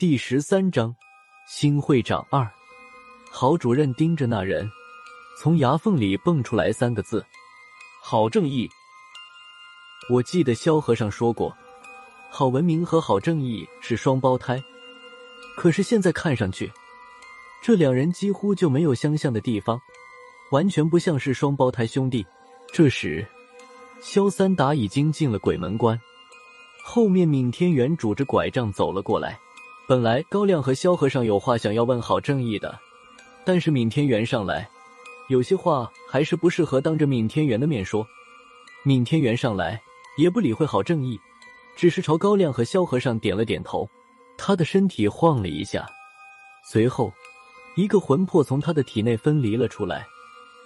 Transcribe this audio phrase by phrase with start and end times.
[0.00, 0.96] 第十三章，
[1.46, 2.50] 新会长二。
[3.30, 4.66] 郝主任盯着那人，
[5.38, 7.22] 从牙缝里蹦出来三个字
[8.00, 8.66] ：“郝正义。”
[10.08, 11.54] 我记得萧和尚说过，
[12.30, 14.58] 郝文明和郝正义是双胞胎，
[15.54, 16.72] 可是现在看上去，
[17.62, 19.78] 这两人几乎就没有相像的地方，
[20.50, 22.26] 完全不像是双胞胎兄弟。
[22.72, 23.28] 这时，
[24.00, 26.00] 萧三达已经进了鬼门关。
[26.82, 29.38] 后面，闵天元拄着拐杖走了过来。
[29.90, 32.78] 本来高亮和萧和尚有话想要问郝正义的，
[33.44, 34.70] 但是闵天元上来，
[35.28, 38.06] 有些话还是不适合当着闵天元的面说。
[38.84, 39.82] 闵天元上来
[40.16, 41.18] 也不理会郝正义，
[41.74, 43.84] 只是朝高亮和萧和尚点了点头。
[44.38, 45.84] 他的身体晃了一下，
[46.64, 47.12] 随后
[47.74, 50.06] 一个魂魄从他的体内分离了出来，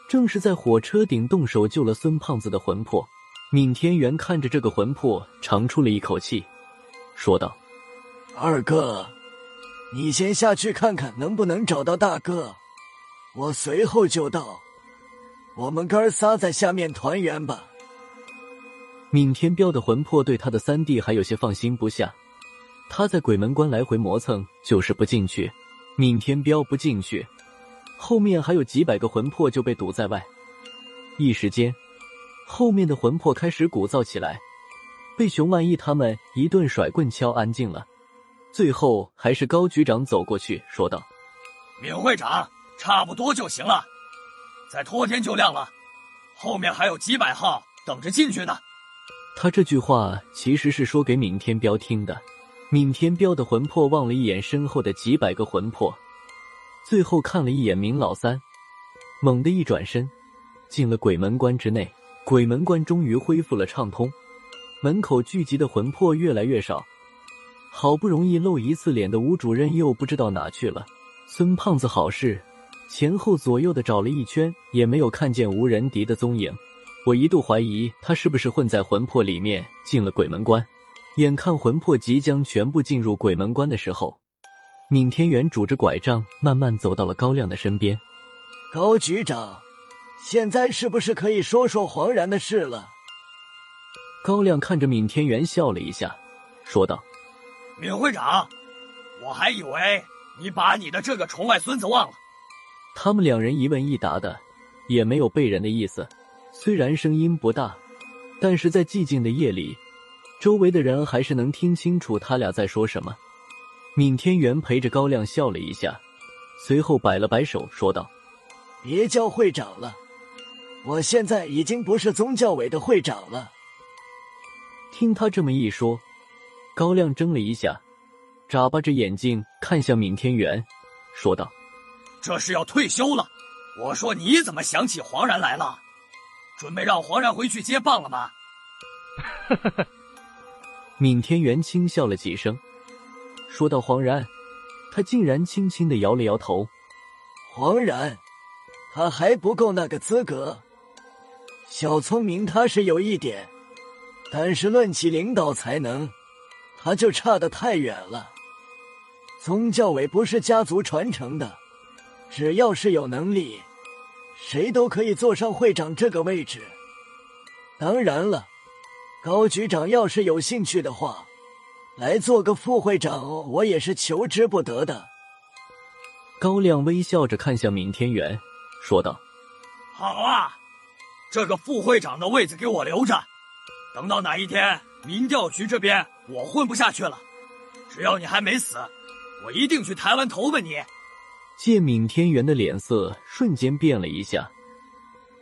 [0.07, 3.03] 正是在火车顶动手救了孙胖子的魂魄。
[3.51, 6.45] 闵天元看着这个魂魄，长出了一口气，
[7.17, 7.57] 说道
[8.37, 9.07] ：“二哥，
[9.95, 12.55] 你先下去看看能不能找到大哥，
[13.37, 14.61] 我随后就到。
[15.57, 17.65] 我们哥仨在下面团圆吧。”
[19.13, 22.13] 闵天彪的魂魄对他的三弟还有些放心不下，
[22.91, 25.51] 他在鬼门关来回磨蹭，就是不进去。
[25.97, 27.25] 闵天彪不进去，
[27.97, 30.21] 后面还有几百个魂魄就被堵在外，
[31.19, 31.73] 一时间。
[32.49, 34.41] 后面的魂魄开始鼓噪起来，
[35.17, 37.87] 被熊万义他们一顿甩棍敲安静了。
[38.55, 41.03] 最后还是高局长走过去说道
[41.83, 43.85] ：“闵会长，差不多就行了，
[44.71, 45.69] 再拖天就亮了。
[46.37, 48.57] 后面还有几百号等着进去呢。”
[49.37, 52.17] 他这句话其实是说给闵天彪听的。
[52.71, 55.93] 闵天彪的魂魄望了一眼身后的几百个魂魄，
[56.89, 58.41] 最后看了一眼闵老三，
[59.21, 60.09] 猛地一转身，
[60.69, 61.93] 进了鬼门关之内。
[62.25, 64.09] 鬼门关终于恢复了畅通，
[64.81, 66.85] 门口聚集的魂魄越来越少。
[67.77, 70.87] 好不容易露一次脸的吴主任又不知道哪去了。
[71.27, 72.41] 孙胖子好事，
[72.89, 76.55] 前后左右的找了一圈，也没有看见吴仁迪的踪影。
[77.05, 80.65] 我一度怀疑他是不是混在魂魄里面进了鬼门关。
[81.17, 84.17] 眼看魂魄即将全部进入鬼门关的时候，
[84.89, 87.99] 闵天元拄着拐杖慢慢走到了高亮的身边。
[88.73, 89.59] 高局长。
[90.23, 92.87] 现在是不是可以说说黄然的事了？
[94.25, 96.17] 高亮看着闵天元笑了一下，
[96.65, 97.03] 说道
[97.79, 98.49] ：“闵会长，
[99.23, 100.05] 我还以为
[100.39, 102.15] 你把你的这个宠外孙子忘了。”
[102.97, 104.39] 他们两人一问一答的，
[104.89, 106.09] 也没有背人的意思。
[106.53, 107.77] 虽然声音不大，
[108.41, 109.77] 但是在寂静的夜里，
[110.41, 113.17] 周围的人还是能听清楚他俩在说什么。
[113.97, 116.01] 闵天元陪着高亮笑了一下，
[116.65, 118.09] 随后摆了摆手，说道
[118.83, 119.97] ：“别叫会长了。”
[120.87, 123.51] 我现在已经不是宗教委的会长了。
[124.93, 125.99] 听他这么一说，
[126.75, 127.81] 高亮怔了一下，
[128.49, 130.63] 眨巴着眼睛看向闵天元，
[131.15, 131.49] 说道
[132.21, 133.27] ：“这是要退休了？
[133.81, 135.79] 我说你怎么想起黄然来了？
[136.59, 138.31] 准备让黄然回去接棒了吗？”
[139.49, 139.87] 哈哈哈。
[140.99, 142.59] 闵天元轻笑了几声，
[143.49, 144.27] 说到：“黄然，
[144.93, 146.69] 他竟然轻轻的摇了摇头。
[147.53, 148.17] 黄然，
[148.95, 150.59] 他还不够那个资格。”
[151.69, 153.49] 小聪明他是有一点，
[154.31, 156.09] 但是论起领导才能，
[156.85, 158.31] 他就差得太远了。
[159.43, 161.57] 宗教委不是家族传承的，
[162.31, 163.63] 只要是有能力，
[164.37, 166.63] 谁都可以坐上会长这个位置。
[167.79, 168.47] 当然了，
[169.25, 171.25] 高局长要是有兴趣的话，
[171.97, 175.09] 来做个副会长，我也是求之不得的。
[176.39, 178.39] 高亮微笑着看向闵天元，
[178.83, 179.19] 说道
[179.97, 180.59] ：“好啊。”
[181.33, 183.25] 这个副会长的位子给我留着，
[183.95, 187.19] 等到哪一天民调局这边我混不下去了，
[187.91, 188.77] 只要你还没死，
[189.45, 190.77] 我一定去台湾投奔你。
[191.57, 194.51] 见闵天元的脸色瞬间变了一下，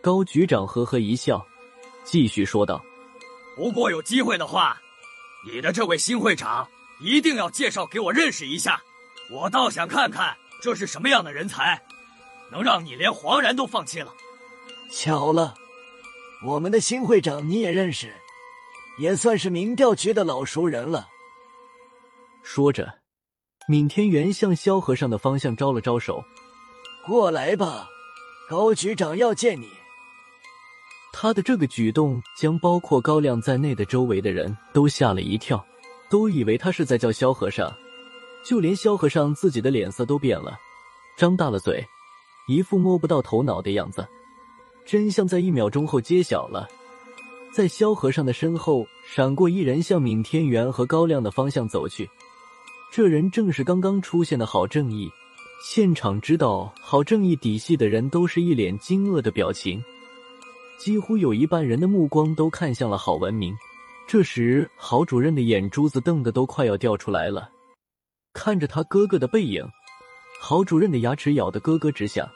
[0.03, 1.45] 高局长呵呵一笑，
[2.05, 2.83] 继续说道
[3.57, 4.81] ：“不过有机会的话，
[5.47, 6.69] 你的这位新会长
[7.01, 8.83] 一定要介绍给我认识一下，
[9.31, 11.81] 我倒想看看这是什么样的人才，
[12.51, 14.13] 能让你连黄然都放弃了。
[14.91, 15.55] 巧了。”
[16.45, 18.13] 我们的新会长你也认识，
[19.03, 21.09] 也算是民调局的老熟人了。
[22.45, 23.01] 说着，
[23.67, 26.23] 闵天元向萧和尚的方向招了招手
[27.05, 27.89] ：“过来吧，
[28.49, 29.69] 高局长要见你。”
[31.13, 35.67] 他的这个举动将包括高亮在内的周围的人都吓了一跳，
[36.09, 37.75] 都以为他是在叫萧和尚，
[38.47, 40.57] 就连萧和尚自己的脸色都变了，
[41.19, 41.85] 张大了嘴，
[42.47, 44.07] 一副摸不到头脑的样子。
[44.87, 46.69] 真相在一秒钟后揭晓了，
[47.53, 52.09] 在萧和尚的身后闪过一人，向闵天元和高亮的方向走去。
[52.91, 55.11] 这人正是刚刚出现的郝正义。
[55.65, 59.85] 现场知道郝正义底细的人都是一脸惊愕的表情，
[60.79, 63.55] 几乎有一半人的目光都看向了郝文明。
[64.09, 67.49] 这时，郝主任的眼珠子瞪得都快要掉出来了，
[68.33, 69.65] 看着他哥哥的背影，
[70.41, 72.29] 郝主任的牙齿咬得咯咯直响。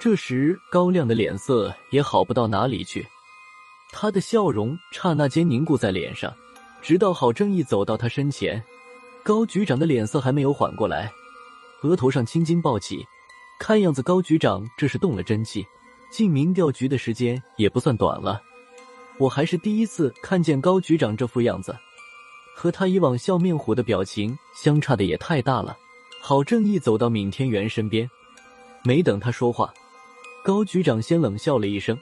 [0.00, 3.06] 这时，高亮的脸色也好不到哪里去，
[3.96, 6.34] 他的笑容刹那间凝固在脸上，
[6.82, 8.60] 直到郝正义走到他身前，
[9.22, 11.12] 高局长的脸色还没有缓过来。
[11.82, 13.06] 额头上青筋暴起，
[13.60, 15.64] 看样子高局长这是动了真气。
[16.10, 18.42] 进民调局的时间也不算短了，
[19.16, 21.74] 我还是第一次看见高局长这副样子，
[22.56, 25.76] 和他以往笑面虎的表情相差的也太大了。
[26.20, 28.10] 郝正义走到闵天元身边，
[28.82, 29.72] 没等他说话，
[30.44, 31.96] 高局长先冷笑了一声，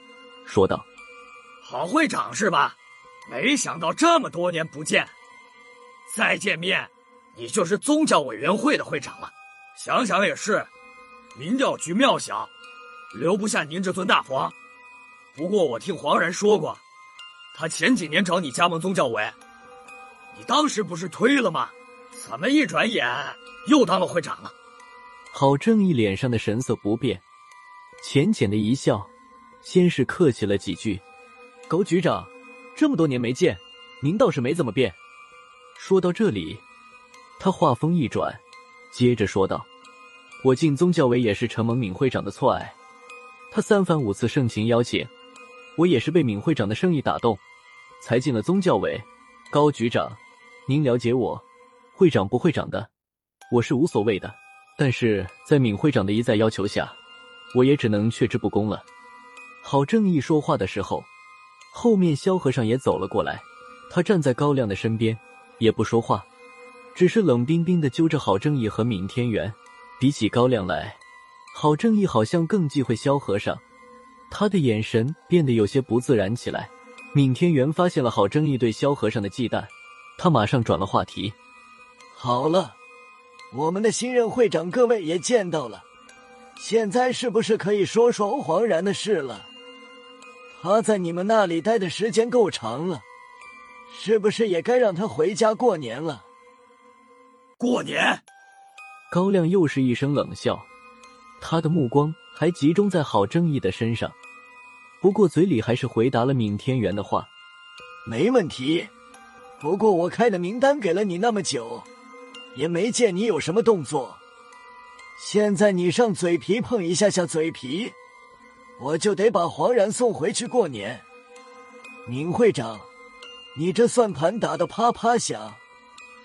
[0.45, 0.83] 说道
[1.73, 2.75] ：“郝会长是吧？
[3.27, 5.09] 没想到这么多年不见，
[6.13, 6.87] 再见面，
[7.35, 9.31] 你就是宗教委员会的会长了。”
[9.75, 10.63] 想想也是，
[11.35, 12.47] 民调局庙小，
[13.15, 14.53] 留不下您这尊大佛。
[15.35, 16.77] 不过我听黄然说过，
[17.55, 19.27] 他前几年找你加盟宗教委，
[20.37, 21.71] 你当时不是推了吗？
[22.11, 23.03] 怎么一转眼
[23.67, 24.53] 又当了会长了？
[25.31, 27.19] 郝正义脸上的神色不变，
[28.03, 29.03] 浅浅的一笑，
[29.63, 31.01] 先是客气了几句
[31.73, 32.23] ：“高局长，
[32.75, 33.57] 这么多年没见，
[33.99, 34.93] 您倒是没怎么变。”
[35.75, 36.55] 说到这里，
[37.39, 38.31] 他话锋一转。
[38.91, 39.65] 接着说道
[40.45, 42.71] ：“我进宗教委也是承蒙闵会长的错爱，
[43.51, 45.03] 他三番五次盛情邀请，
[45.75, 47.35] 我也是被闵会长的生意打动，
[48.03, 49.01] 才进了宗教委。
[49.49, 50.15] 高局长，
[50.67, 51.43] 您了解我，
[51.95, 52.87] 会长不会长的，
[53.51, 54.31] 我是无所谓的。
[54.77, 56.93] 但是在闵会长的一再要求下，
[57.55, 58.83] 我也只能却之不恭了。”
[59.65, 61.03] 郝正义说话的时候，
[61.75, 63.41] 后面萧和尚也走了过来，
[63.89, 65.17] 他站在高亮的身边，
[65.57, 66.23] 也不说话。
[66.95, 69.51] 只是冷冰冰的揪着郝正义和闵天元，
[69.99, 70.95] 比起高亮来，
[71.55, 73.57] 郝正义好像更忌讳萧和尚，
[74.29, 76.69] 他的眼神变得有些不自然起来。
[77.15, 79.65] 闵天元发现了郝正义对萧和尚的忌惮，
[80.19, 81.33] 他马上转了话题
[82.15, 82.75] ：“好了，
[83.55, 85.83] 我们的新任会长各位也见到了，
[86.57, 89.47] 现在是不是可以说说黄然的事了？
[90.63, 93.01] 他在你们那里待的时间够长了，
[93.99, 96.23] 是不是也该让他回家过年了？”
[97.59, 98.23] 过年，
[99.11, 100.57] 高亮又是一声冷笑，
[101.41, 104.09] 他的目光还集中在郝正义的身上，
[105.01, 107.27] 不过嘴里还是回答了闵天元的话
[108.07, 108.87] ：“没问题。
[109.59, 111.83] 不过我开的名单给了你那么久，
[112.55, 114.17] 也没见你有什么动作。
[115.19, 117.91] 现在你上嘴皮碰一下下嘴皮，
[118.83, 121.01] 我就得把黄然送回去过年。
[122.07, 122.79] 闵会长，
[123.57, 125.55] 你这算盘打得啪啪响，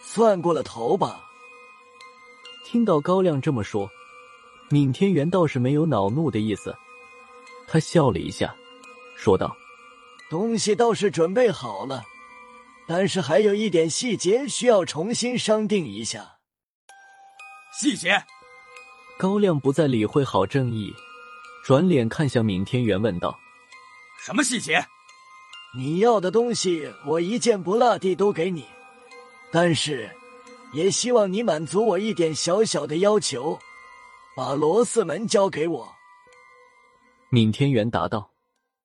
[0.02, 1.25] 算过了头吧？”
[2.66, 3.88] 听到高亮这么说，
[4.70, 6.76] 闵天元倒是没有恼怒的意思，
[7.69, 8.55] 他笑了一下，
[9.16, 9.56] 说道
[10.28, 12.02] ：“东西倒是准备好了，
[12.87, 16.38] 但是还有一点细节需要重新商定一下。”
[17.78, 18.25] 细节。
[19.19, 20.93] 高亮不再理会郝正义，
[21.68, 23.38] 转脸看向闵天元问道
[24.24, 24.82] ：“什么细节？
[25.76, 28.64] 你要的东西我一件不落地都给你，
[29.52, 30.08] 但是……”
[30.72, 33.58] 也希望你满足我一点小小的要求，
[34.34, 35.94] 把罗四门交给我。”
[37.28, 38.30] 闵天元答道。